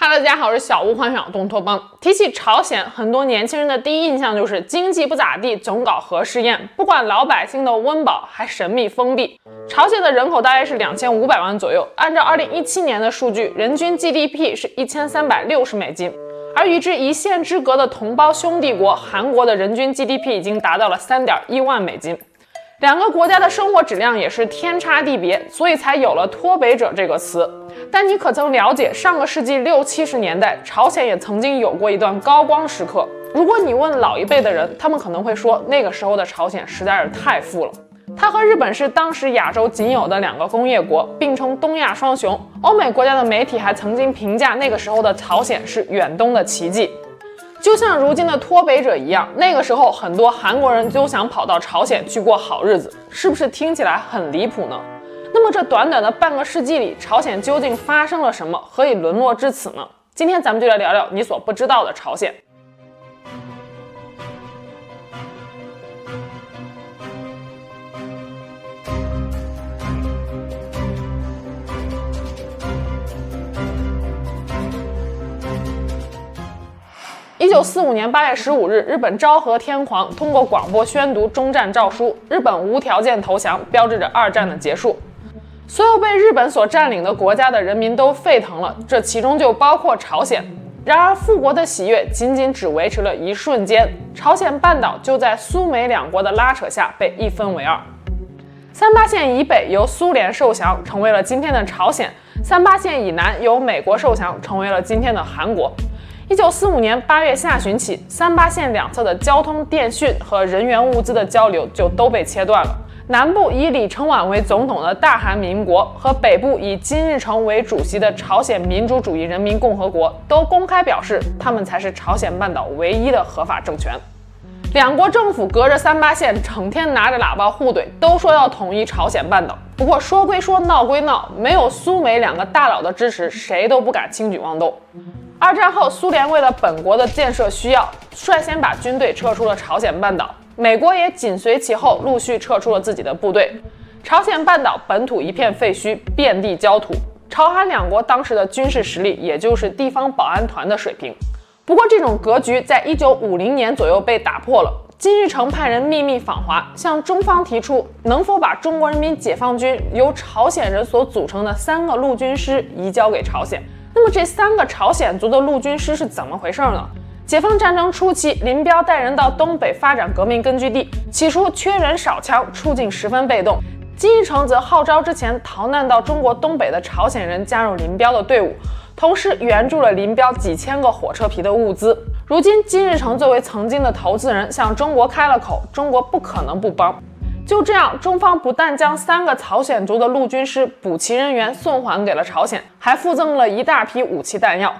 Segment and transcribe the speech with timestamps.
[0.00, 1.78] 哈喽，大家好，我是小屋幻想东托邦。
[2.00, 9.38] 提起朝鲜，很多年轻人的第一印象就是经济不咋地，总搞核试验，不管老百姓的温饱，还神秘封闭。
[9.68, 16.10] 朝鲜的人口大约是两千五百万左右，按照二零一七年的数据，人均 GDP 是一千三百六十美金。
[16.56, 22.18] 而与之一线之隔的同胞兄弟国韩国的人均 GDP 已经达到了三点一万美金。
[22.80, 27.48] 两个国家的生活质量也是天差地别，所以才有了“脱北者”这个词。
[27.92, 33.06] 但你可曾了解，上个世纪六七十年代，朝鲜也曾经有过一段高光时刻？
[33.34, 37.72] 如果你问老一辈的人，他们可能会说，那个时候的朝鲜实在是太富了。
[38.16, 42.38] 它和日本是当时亚洲仅有的两个工业国，并称东亚双雄。
[42.62, 46.90] 欧美国家的媒体还曾经评价那个时候的朝鲜是远东的奇迹。
[47.60, 54.80] 就像如今的脱北者一样，那个时候很多韩国人就想跑到朝鲜去过好日子，是不是听起来很离谱呢？
[55.34, 59.86] 那么这短短的半个世纪里，朝鲜究竟发生了什么，何以沦落至此呢？
[60.14, 62.34] 今天咱们就来聊聊你所不知道的朝鲜。
[77.50, 84.96] 九四五年八月十五日，日本昭和天皇通过广播宣读终战诏书，日本无条件投降，标志着二战的结束。
[85.66, 90.44] 所有被日本所占领的国家的人民都沸腾了，这其中就包括朝鲜。
[90.84, 97.76] 然而，复国的喜悦仅仅只维持了一瞬间，朝鲜半岛就在苏美两国的拉扯下被一分为二。
[98.72, 102.06] 三八线以北由苏联受降，成为了今天的朝鲜；
[102.44, 105.72] 三八线以南由美国受降，成为了今天的韩国。
[106.30, 112.70] 一九四五年八月下旬起，三八线两侧的交通、电讯和人员物资的交流就都被切断了。
[113.08, 123.92] 南部以李承晚为总统的大韩民国和北部以金日成为主席的朝鲜民主主义人民共和国都公开表示，他们才是朝鲜半岛唯一的合法政权。
[124.72, 129.58] 两国政府隔着三八线，整天拿着喇叭互怼，都说要统一朝鲜半岛。
[129.76, 134.72] 不过说归说，闹归闹，没有苏美两个大佬的支持，谁都不敢轻举妄动。
[135.42, 140.34] 二战后，苏联为了本国的建设需要，率先把军队撤出了朝鲜半岛。
[140.54, 143.50] 美国也紧随其后，陆续撤出了自己的部队。
[144.04, 146.92] 朝鲜半岛本土一片废墟，遍地焦土。
[147.30, 151.14] 朝韩两国当时的军事实力，也就是地方保安团的水平。
[151.64, 154.70] 不过，这种格局在一九五零年左右被打破了。
[154.98, 163.62] 金日成派人秘密访华，向中方提出能否把中国人民解放军由朝鲜人所组成的三个陆军师移交给朝鲜。
[163.94, 166.86] 那么这三个朝鲜族的陆军师是怎么回事呢？
[167.26, 173.58] 解放战争初期，林彪带人到东北发展革命根据地，起初缺人少枪，处境十分被动。
[173.96, 178.54] 金日成则号召之前逃难到中国东北的朝鲜人加入林彪的队伍，
[178.96, 181.96] 同时援助了林彪几千个火车皮的物资。
[182.26, 187.00] 如今，金日成作为曾经的投资人向中国开了口，中国不可能不帮。
[187.50, 194.72] 就这样，中方不但将三个朝鲜族的陆军师补齐人员送还给了朝鲜，还附赠了一大批武器弹药。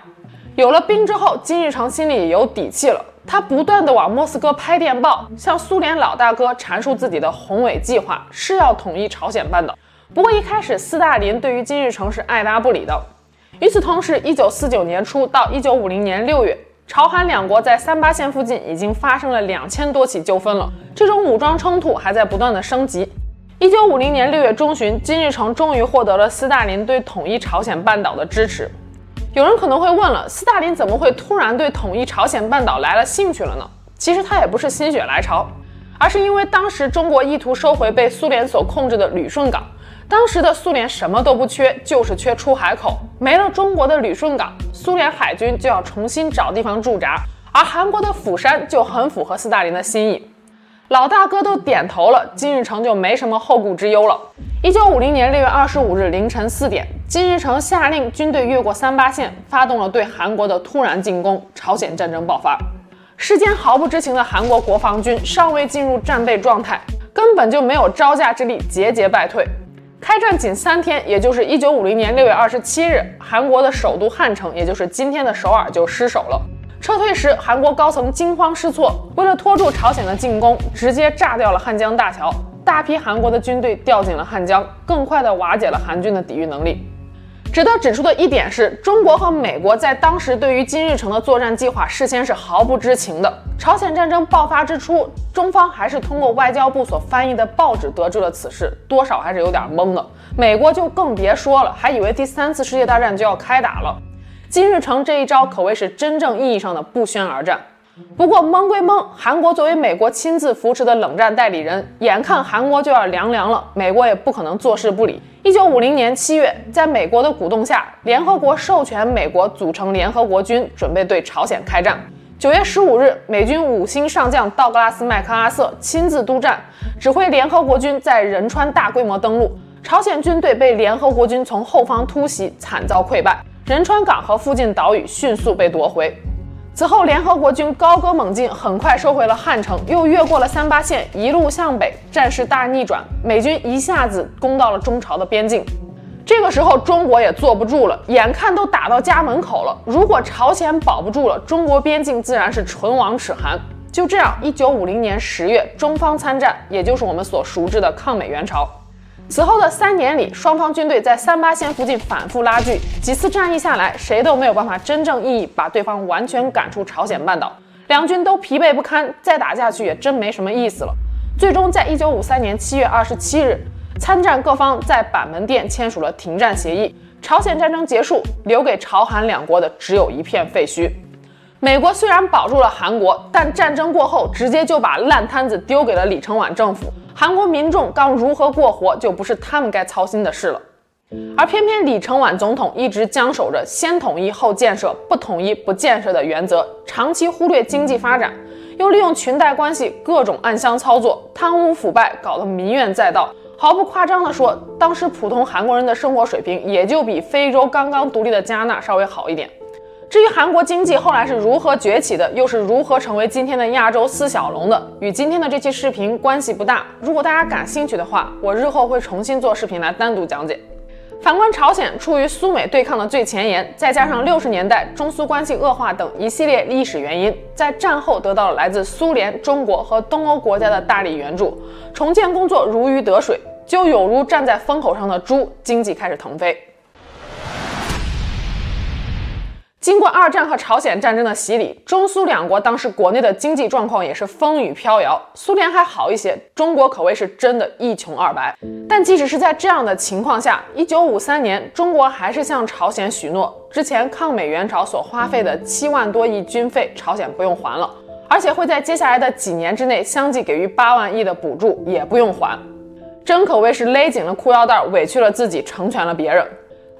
[0.54, 3.04] 有了兵之后，金日成心里也有底气了。
[3.26, 9.76] 他不断地往莫斯科拍电报，向苏联老大哥阐述自己的宏伟计划，是要统一朝鲜半岛。
[10.14, 12.96] 不过一开始，斯大林对于金日成是爱答不理的。
[13.58, 16.56] 与此同时，一九四九年初到一九五零年六月。
[16.92, 23.08] 朝韩两国在三八线附近已经发生了两千多起纠纷了，这种武装冲突还在不断的升级。
[23.60, 28.68] 一九五零年六月中旬，金日成终于获得了斯大林对统一朝鲜半岛的支持。
[29.34, 33.64] 有人可能会问了，斯大林怎么会突然对统一朝鲜半岛来了兴趣了呢？
[33.96, 35.46] 其实他也不是心血来潮，
[35.96, 39.62] 而是因为当时中国意图收回被苏联所控制的旅顺港。
[40.10, 42.98] 当时的苏联什么都不缺，就是缺出海口。
[43.20, 47.14] 没了中国的旅顺港，苏联海军就要重新找地方驻扎，
[47.52, 50.28] 而韩国的釜山就很符合斯大林的心意。
[50.88, 54.20] 老大哥都点头了，金日成就没什么后顾之忧了。
[54.64, 62.58] 一九五零年六月二十五日凌晨四点，金日成下令军队越过三八线，发动了对韩国的突然进攻，朝鲜战争爆发。
[63.16, 66.80] 事先毫不知情的韩国国防军尚未进入战备状态，
[67.14, 69.46] 根本就没有招架之力，节节败退。
[70.00, 76.40] 开战仅三天，也就是一九五零年六月二十七日，韩国的首都汉城，也就是今天的首尔就失守了。
[76.80, 82.32] 撤退时，韩国高层惊慌失措，为了拖住朝鲜的进攻，直接炸掉了汉江大桥，
[82.64, 86.89] 大批韩国的军队掉进了汉江，更快地瓦解了韩军的抵御能力。
[87.52, 93.38] 值得指出的一点是，中国和美国在当时对于金日成的作战计划事先是毫不知情的。
[93.58, 100.06] 朝鲜战争爆发之初，中方还是通过外交部所翻译的报纸得知了此事，多少还是有点懵的。
[100.38, 103.96] 美国就更别说了，还以为第三次世界大战就要开打了。
[104.48, 107.58] 金日成这一招可谓是真正意义上的不宣而战。
[108.16, 115.20] 不过蒙归蒙，韩国作为美国亲自扶持的冷战代理人，眼看韩国就要凉凉了，美国也不可能坐视不理。
[115.42, 121.98] 一九五零年七月，在美国的鼓动下，联合国授权美国组成联合国军，准备对朝鲜开战。
[122.38, 126.58] 九月十五日，美军五星上将道格拉斯·麦克阿瑟亲自督战，
[126.98, 129.50] 指挥联合国军在仁川大规模登陆。
[129.82, 133.38] 朝鲜军队被联合国军从后方突袭，惨遭溃败。
[133.66, 136.14] 仁川港和附近岛屿迅速被夺回。
[136.80, 145.62] 此后，联合国军高歌猛进，很快收回了汉城，又越过了三八线，一路向北，战事大逆转，美军一下子攻到了中朝的边境。
[146.24, 153.60] 这个时候，中国也坐不住了，眼看都打到家门口了，如果朝鲜保不住了，中国边境自然是唇亡齿寒。
[153.92, 158.66] 就这样，一九五零年十月，中方参战，也就是我们所熟知的抗美援朝。
[159.30, 167.56] 此后的三年里，双方军队在三八线附近反复拉锯，几次战役下来，谁都没有办法真正意义把对方完全赶出朝鲜半岛，
[167.86, 170.92] 两军都疲惫不堪，再打下去也真没什么意思了。
[171.38, 173.56] 最终，在一九五三年七月二十七日，
[174.00, 176.92] 参战各方在板门店签署了停战协议，
[177.22, 180.90] 朝鲜战争结束，留给朝韩两国的只有一片废墟。
[181.60, 186.92] 美国虽然保住了韩国，但战争过后，直接就把烂摊子丢给了李承晚政府。
[187.20, 190.62] 韩国民众刚如何过活，就不是他们该操心的事了。
[191.36, 198.32] 而偏偏李承晚总统一直僵守着先统一后建设，不统一不建设的原则，长期忽略经济发展，
[198.78, 203.28] 又利用裙带关系各种暗箱操作，贪污腐败，搞得民怨载道。
[203.58, 209.50] 毫不夸张地说，当时普通韩国人的生活水平也就比非洲刚刚独立的加纳稍微好一点。
[210.10, 216.84] 至于韩国经济后来是如何崛起的，又是如何成为今天的亚洲四小龙的，与今天的这期视频关系不大。
[217.00, 220.58] 如果大家感兴趣的话，我日后会重新做视频来单独讲解。
[221.22, 231.56] 反观朝鲜，处于苏美对抗的最前沿，再加上六十年代中苏关系恶化等一系列历史原因，在战后得到了来自苏联、中国和东欧国家的大力援助，
[231.94, 236.58] 重建工作如鱼得水，就有如站在风口上的猪，经济开始腾飞。
[239.80, 245.18] 经过二战和朝鲜战争的洗礼，中苏两国当时国内的经济状况也是风雨飘摇。
[245.32, 248.54] 苏联还好一些，中国可谓是真的一穷二白。
[248.86, 257.90] 但即使是在这样的情况下，一九五三年，中国还是向朝鲜许诺，之前抗美援朝所花费的七万多亿军费，朝鲜不用还了，
[258.28, 262.58] 而且会在接下来的几年之内相继给予八万亿的补助，也不用还。
[263.24, 266.46] 真可谓是勒紧了裤腰带，委屈了自己，成全了别人。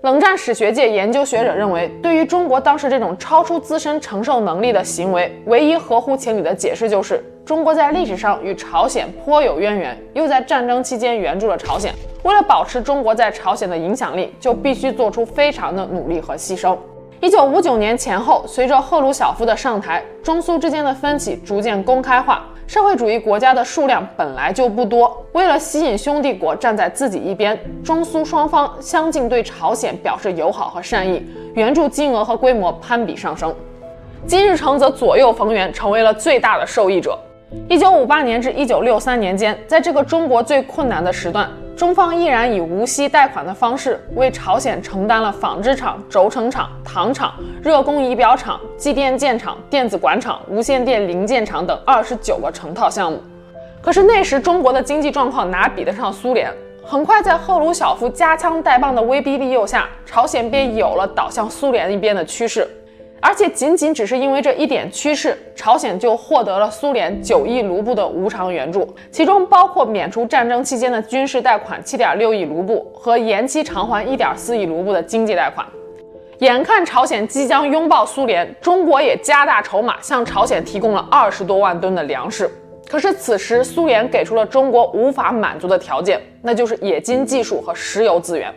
[0.02, 11.92] 冷战史学界研究学者认为，对于中国当时这种超出自身承受能力的行为，唯一合乎情理的解释就是，中国在历史上与朝鲜颇有渊源，又在战争期间援助了朝鲜。
[12.22, 16.74] 为了保持中国在朝鲜的影响力，就必须做出非常的努力和牺牲。
[17.20, 22.48] 一九五九年前后，随着赫鲁晓夫的上台，中苏之间的分歧逐渐公开化。
[22.70, 31.20] 社会主义国家的数量本来就不多，为了吸引兄弟国站在自己一边，中苏双方相继对朝鲜表示友好和善意，
[31.54, 33.52] 援助金额和规模攀比上升。
[34.24, 37.18] 金日成则左右逢源，成为了最大的受益者。
[37.68, 47.32] 一九五八年至一九六三年间，在这个中国最困难的时段，中方依然以无息贷款的方式为朝鲜承担了纺织厂、轴承厂、糖厂、
[47.62, 53.18] 热工仪表厂、机电件厂、电子管厂、无线电零件厂等二十九个成套项目。
[53.80, 56.52] 可是那时中国的经济状况哪比得上苏联？
[56.84, 62.68] 很快，在赫鲁晓夫夹枪带棒的威逼利诱下，朝鲜便有了倒向苏联一边的趋势。
[63.22, 75.66] 而且仅仅只是因为这一点趋势，朝鲜就获得了苏联九亿卢布的无偿援助，其中包括免除战争期间的军事贷款七点六亿卢布和延期偿还一点四亿卢布的经济贷款。
[76.38, 82.50] 眼看朝鲜即将拥抱苏联，中国也加大筹码向朝鲜提供了二十多万吨的粮食。
[82.88, 88.52] 可是此时苏联给出了中国无法满足的条件，那就是冶金技术和石油资源。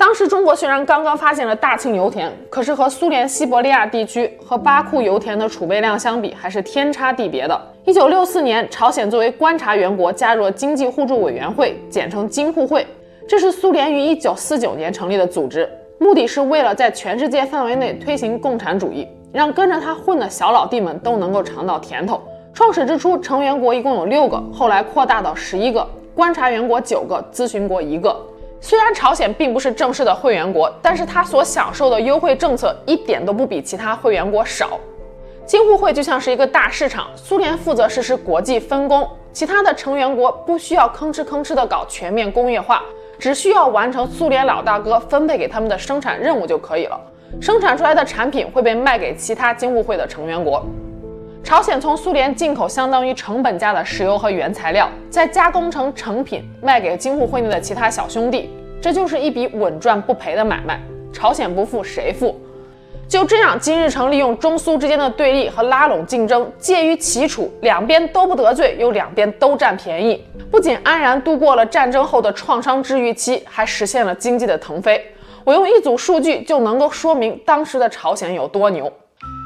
[0.00, 7.60] 当时中国虽然刚刚发现了大庆油田，可是和苏联西伯利亚地区和巴库油田的储备量相比，还是天差地别的。
[7.84, 12.86] 一九六四年，朝鲜作为观察员国加入了经济互助委员会，简称京互会。
[13.28, 22.18] 这是苏联于一九四九年成立的组织，目的是为了在全世界范围内推行共产主义，让跟着他混的小老弟们都能够尝到甜头。
[22.54, 28.16] 创始之初，成员国一共有六个，后来扩大到十一个，观察员国九个，咨询国一个。
[28.62, 34.78] 虽然朝鲜并不是正式的会员国，但是它所享受的优惠政策一点都不比其他会员国少。
[35.46, 42.82] 京沪会就像是一个大市场，苏联负责实施国际分工，其他的成员国不需要吭哧吭哧的搞全面工业化，
[43.18, 47.00] 只需要完成苏联老大哥分配给他们的生产任务就可以了。
[47.40, 50.64] 生产出来的产品会被卖给其他京沪会的成员国。
[51.50, 58.48] 朝鲜从苏联进口相当于成本价的石油和原材料，再加工成成品卖给京沪会内的其他小兄弟，
[58.80, 60.80] 这就是一笔稳赚不赔的买卖。
[61.12, 62.40] 朝鲜不富谁富？
[63.08, 75.04] 就这样，金日成利用中苏之间的对立和拉拢竞争，介于齐楚，两边都不得罪，又两边都占便宜，不仅安然度过了战争后的创伤治愈期，还实现了经济的腾飞。
[75.42, 78.88] 我用一组数据就能够说明当时的朝鲜有多牛。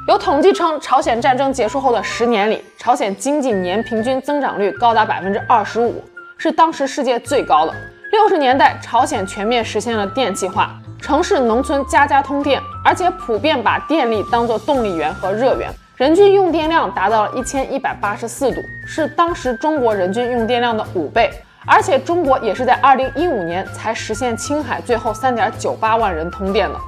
[0.07, 6.05] 有统计称，朝鲜战争结束后的十年里，朝鲜经济年平均增长率高达百分之二十五，
[6.37, 7.73] 是当时世界最高的。
[8.13, 21.31] 六十年代，朝鲜全面实现了电气化，城市农村家家通电，而且普遍把电力当作动力源和热源，人均用电量达到了一千一百八十四度，是当时中国人均用电量的五倍。
[21.67, 26.79] 而且中国也是在二零一五年才实现青海最后三点九八万人通电的。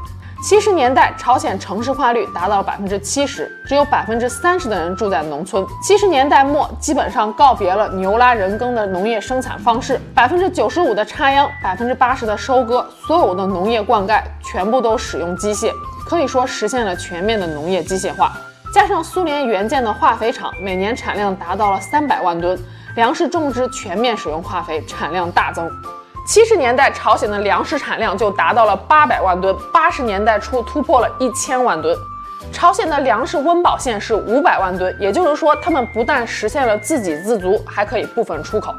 [0.43, 5.67] 七十年代，朝鲜城市化率达到了百分之七十，只有百分之三十的人住在农村。
[5.83, 15.73] 七十年代末，基本上告别了牛拉人耕的农业生产方式，百分之九十五的插秧，百分之八十的收割，所有的农业灌溉全部都使用机械，
[16.07, 18.33] 可以说实现了全面的农业机械化。
[18.73, 22.57] 加上苏联援建的化肥厂，每年产量达到了三百万吨，
[22.95, 25.69] 粮食种植全面使用化肥，产量大增。
[26.27, 31.97] 七十年代，朝鲜的粮食产量就达到了八百万吨，八十年代初突破了一千万吨。
[32.53, 38.75] 朝鲜的粮食温饱线是五百万吨，也就是说，他们不但实现了自给自足，还可以部分出口。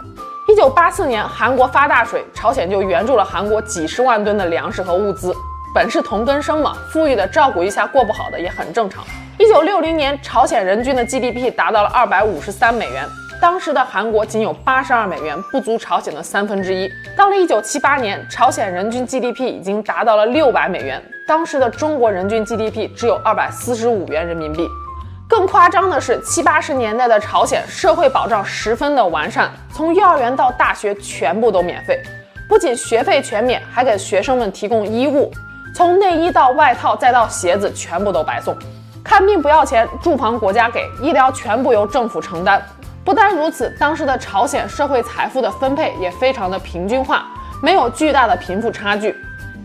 [0.49, 5.33] 一九八四年，韩国发大水，朝鲜就援助了韩国几十万吨的粮食和物资。
[5.73, 9.05] 本是同根生嘛，富裕的照顾一下过不好的也很正常。
[9.39, 13.07] 一九六零年，朝鲜人均的 GDP 达到了二百五十三美元。
[13.39, 16.89] 当时的韩国仅有八十二美元，不足朝鲜的三分之一。
[17.15, 24.67] 到了一九七八年，朝鲜人均 GDP 已经达到了六百美元，当时的中国人均 GDP 只有二百四十五元人民币。
[25.29, 32.01] 更夸张的是，七八十年代的朝鲜社会保障十分的完善，从幼儿园到大学全部都免费，
[32.49, 35.31] 不仅学费全免，还给学生们提供衣物，
[35.75, 38.57] 从内衣到外套再到鞋子全部都白送。
[39.03, 42.61] 看病不要钱，住房国家给，医疗全部由政府承担。
[43.07, 47.25] 不单如此，当时的朝鲜社会财富的分配也非常的平均化，
[47.63, 49.15] 没有巨大的贫富差距。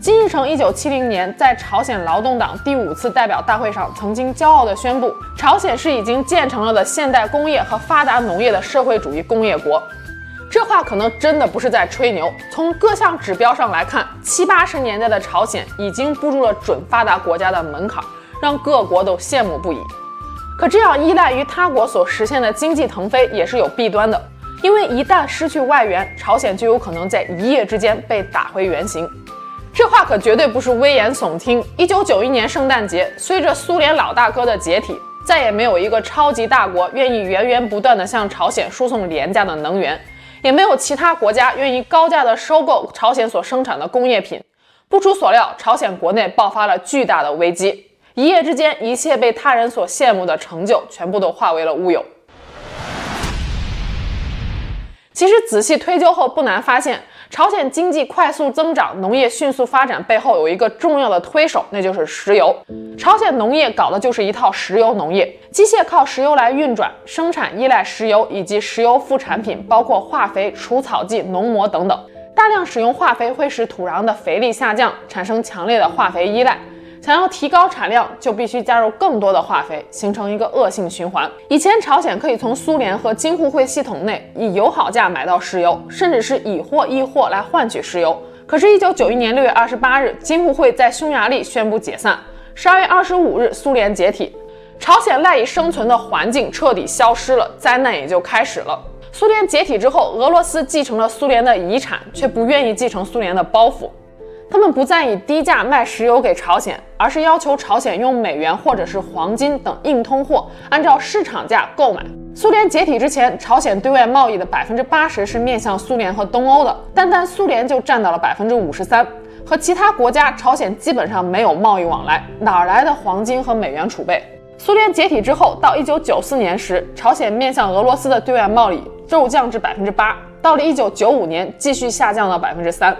[0.00, 9.82] 金日成一九七零年在朝鲜劳动党第五次代表大会上曾经骄傲地宣布，朝鲜是已经建成了的现代工业和发达农业的社会主义工业国。
[10.48, 18.04] 这话可能真的不是在吹牛，从各项指标上来看，七八十年代的朝鲜已经步入了准发达国家的门槛，
[18.40, 19.78] 让各国都羡慕不已。
[20.58, 24.22] 可这样依赖于他国所实现的经济腾飞也是有弊端的，
[24.62, 29.08] 因为一旦失去外援，朝鲜就有可能在一夜之间被打回原形。
[29.74, 31.64] 这话可绝对不是危言耸听。
[31.76, 39.98] 一九九一年圣诞节，随着苏联老大哥的解体，再也没有一个超级大国愿意源源不断地向朝鲜输送廉价的能源，
[40.42, 44.40] 也没有其他国家愿意高价的收购朝鲜所生产的工业品。
[44.88, 47.86] 不出所料，朝鲜国内爆发了巨大的危机。
[48.14, 52.04] 一夜之间，一切被他人所羡慕的成就，全部都化为了乌有。
[55.14, 57.00] 其实仔细推究后，不难发现，
[57.30, 62.54] 朝鲜经济快速增长、农业迅速发展背后有一个重要的推手，那就是石油。
[62.98, 71.98] 朝鲜农业搞的就是一套石油农业，机械靠石油来运转，生产依赖石油以及石油副产品，包括化肥、除草剂、农膜等等。
[72.34, 76.58] 大量使用化肥会使土壤的肥力下降，产生强烈的化肥依赖。
[77.02, 81.28] 想要提高产量，就必须加入更多的化肥，形成一个恶性循环。
[81.48, 88.16] 以前朝鲜可以从苏联和京沪会系统内以友好价买到石油，甚至是以货易货来换取石油。
[88.46, 92.16] 可是，一九九一年六月二十八日，京沪会在匈牙利宣布解散。
[92.54, 94.32] 十二月二十五日，苏联解体，
[94.78, 98.80] 朝鲜赖以生存的环境彻底消失了，灾难也就开始了。
[99.10, 103.90] 苏联解体之后，俄罗斯继承了苏联的遗产，却不愿意继承苏联的包袱。
[104.52, 112.04] 他们不再以低价卖石油给朝鲜，而是要求朝鲜用美元或者是黄金等硬通货，按照市场价购买。
[112.34, 119.06] 苏联解体之前，朝鲜对外贸易的百分之八十是面向苏联和东欧的，单单苏联就占到了百分之五十三。
[119.46, 124.22] 和其他国家，朝鲜基本上没有贸易往来，哪来的黄金和美元储备？
[124.58, 132.94] 苏联解体之后，到一九九四年时，朝鲜面向俄罗斯的对外贸易骤降至百分之八，到了一九九五年，继续下降到百分之三。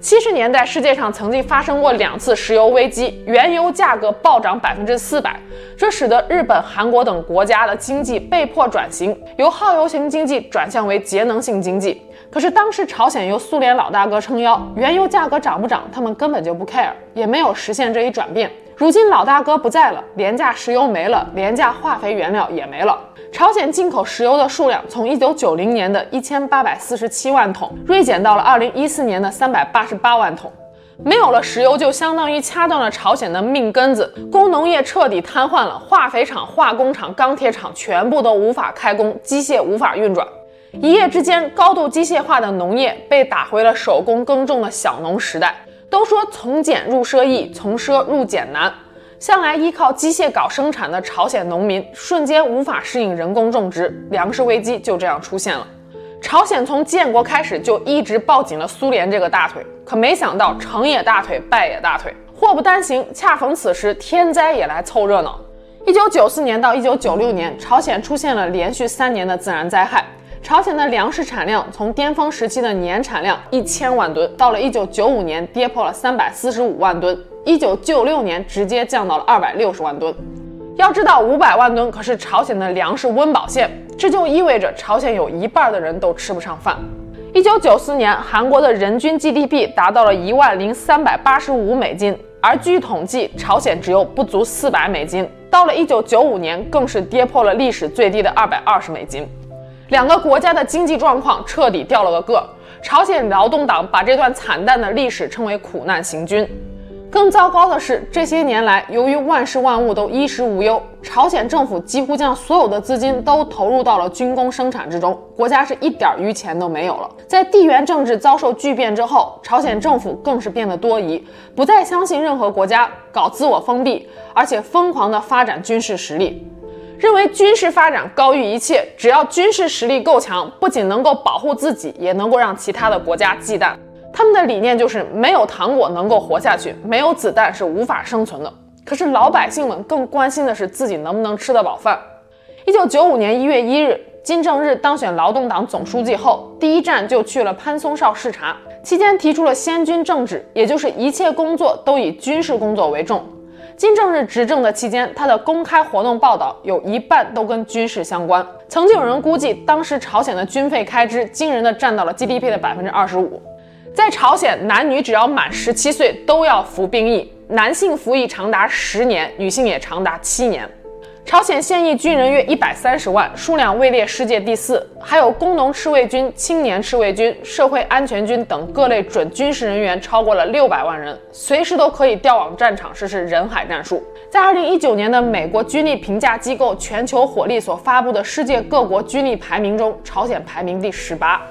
[0.00, 5.38] 七十年代，世界上曾经发生过两次石油危机，原油价格暴涨百分之四百，
[5.76, 12.00] 这使得日本、韩国等国家的经济被迫转型，由耗油型经济转向为节能性经济。
[12.30, 18.50] 可是当时朝鲜由苏联老大哥撑腰，原油价格涨不涨，他们根本就不 care，也没有实现这一转变。
[18.76, 22.98] 如今老大哥不在了，廉价石油没了，廉价化肥原料也没了。
[23.32, 30.50] 朝鲜进口石油的数量从一九九零年的一千八百四十七万桶锐减到了二零一四年的三百八十八万桶。
[31.02, 40.26] 没有了石油，就相当于掐断了朝鲜的命根子，工农业彻底瘫痪了，化肥厂、化工厂、钢铁厂全部都无法开工，机械无法运转。
[40.82, 45.54] 一夜之间，高度机械化的农业被打回了手工耕种的小农时代。
[45.88, 48.70] 都说从俭入奢易，从奢入俭难。
[49.20, 55.66] 向来依靠机械搞生产的朝鲜农民，瞬间无法适应人工种植，粮食危机就这样出现了。
[56.22, 62.16] 朝鲜从建国开始就一直抱紧了苏联这个大腿，可没想到成也大腿，败也大腿。
[62.34, 65.38] 祸不单行，恰逢此时天灾也来凑热闹。
[65.86, 70.02] 一九九四年到一九九六年，朝鲜出现了连续三年的自然灾害。
[70.42, 80.14] 朝鲜的粮食产量从巅峰时期的年产量一千万吨，到了一九九五年跌破了三百四十五万吨，一九九六年直接降到了二百六十万吨。
[80.76, 86.76] 要知道，五百万吨可是朝鲜的粮食温饱线，这就意味着朝鲜有一半的人都吃不上饭。
[87.32, 95.28] 一九九四年，韩国的人均 GDP 达到了一万零三百八十五美金，而据统计，朝鲜只有不足四百美金。
[95.50, 99.26] 到了一九九五年，更是跌破了历史最低的二百二十美金。
[99.88, 102.48] 两个国家的经济状况彻底掉了个个。
[102.82, 106.48] 朝鲜劳动党把这段惨淡的历史称为“苦难行军”。
[107.10, 117.10] 更糟糕的是，这些年来，由于万事万物都衣食无忧，朝鲜政府几乎将所有的资金都投入到了军工生产之中，国家是一点余钱都没有了。
[117.26, 121.26] 在地缘政治遭受巨变之后，朝鲜政府更是变得多疑，
[121.56, 126.46] 不再相信任何国家，搞自我封闭，而且疯狂地发展军事实力。
[126.96, 133.72] 认为军事发展高于一切，只要军事实力够强，不仅能够保护自己，也能够让其他的国家忌惮。
[134.12, 138.52] 他们的理念就是没有糖果能够活下去，没有子弹是无法生存的。
[138.84, 141.98] 可是老百姓们更关心的是自己能不能吃得饱饭。
[142.66, 153.22] 一九九五年一月一日，金正日当选劳动党总书记后，第一站就去了潘松哨视察，期间提出了先军政治，也就是一切工作都以军事工作为重。
[153.76, 158.46] 金正日执政的期间，他的公开活动报道有一半都跟军事相关。
[158.68, 163.40] 曾经有人估计，当时朝鲜的军费开支惊人的占到了 GDP 的百分之二十五。
[163.92, 170.68] 在朝鲜，男女只要满十七岁都要服兵役，男性服役长达十年，女性也长达七年。
[171.24, 174.84] 朝鲜现役军人约一百三十万，数量位列世界第四。
[175.00, 184.02] 还有工农赤卫军、青年赤卫军、社会安全军等各类准军事人员超过了六百万人，随时都可以调往战场实施人海战术。
[184.30, 191.42] 在二零一九年的美国军力评价机构全球火力所发布的世界各国军力排名中，朝鲜排名第十八。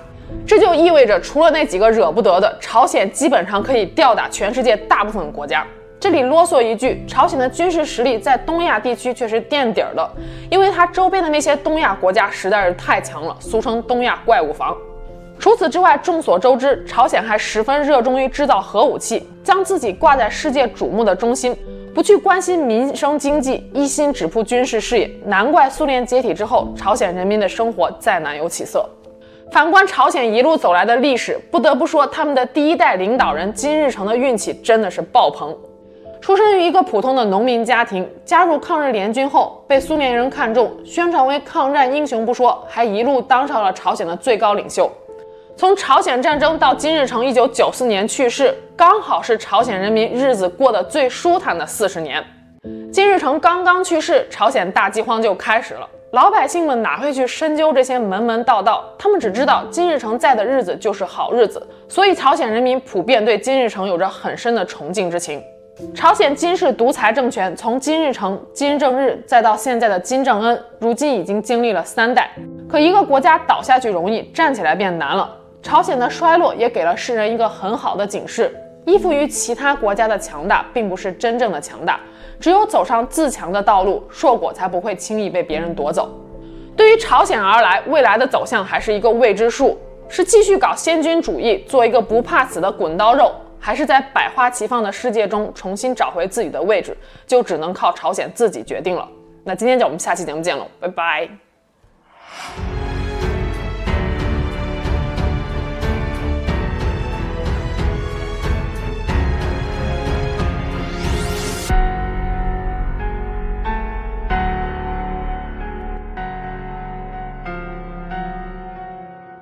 [0.46, 5.66] 这就意味着，除了那几个惹不得的，朝鲜基本上可以吊打全世界大部分国家。
[6.00, 10.10] 这里啰嗦一句，朝鲜的军事实力在东亚地区却是垫底儿的，
[10.50, 14.76] 因为它周边的那些东亚国家实在是太强了，俗称东亚怪物房。
[15.38, 21.56] 除此之外，众所周知，朝鲜还十分热衷于制造核武器，将自己挂在世界瞩目的中心，
[21.94, 25.10] 不去关心民生经济，一心只扑军事事业。
[25.26, 28.90] 难怪苏联解体之后，朝鲜人民的生活再难有起色。
[29.52, 35.56] 反观朝鲜一路走来的历史，不得不说，他们的第一代领导人金日成的运气真的是爆棚。
[36.22, 44.92] 出生于一个普通的农民家庭，加入抗日联军后被苏联人看中，宣传为抗战英雄不说，还一路当上了朝鲜的最高领袖。
[45.58, 52.24] 从朝鲜战争到金日成一九九四年去世，刚好是朝鲜人民日子过得最舒坦的四十年。
[52.94, 55.90] 金日成刚刚去世，朝鲜大饥荒就开始了。
[56.12, 58.84] 老百姓们哪会去深究这些门门道道？
[58.98, 65.40] 他们只知道金日成在的日子就是好日子，所以朝鲜人民普遍对金日成有着很深的崇敬之情。
[65.94, 72.32] 朝鲜金氏独裁政权从金日成、金正日再到现在的金正恩，如今已经经历了三代。
[72.68, 75.38] 可一个国家倒下去容易，站起来变难了。
[75.62, 78.52] 朝鲜的衰落也给了世人一个很好的警示：
[78.86, 82.00] 依附于其他国家的强大，并不是真正的强大。
[82.40, 86.10] 只有走上自强的道路，硕果才不会轻易被别人夺走。
[86.76, 93.32] 对于朝鲜而来，未来的走向还是一个未知数：是继续搞先军主义，做一个不怕死的滚刀肉。
[93.62, 96.96] 还是在百花齐放的世界中重新找回自己的位置，
[97.28, 99.06] 就只能靠朝鲜自己决定了。
[99.44, 102.69] 那今天就我们下期节目见喽，拜拜。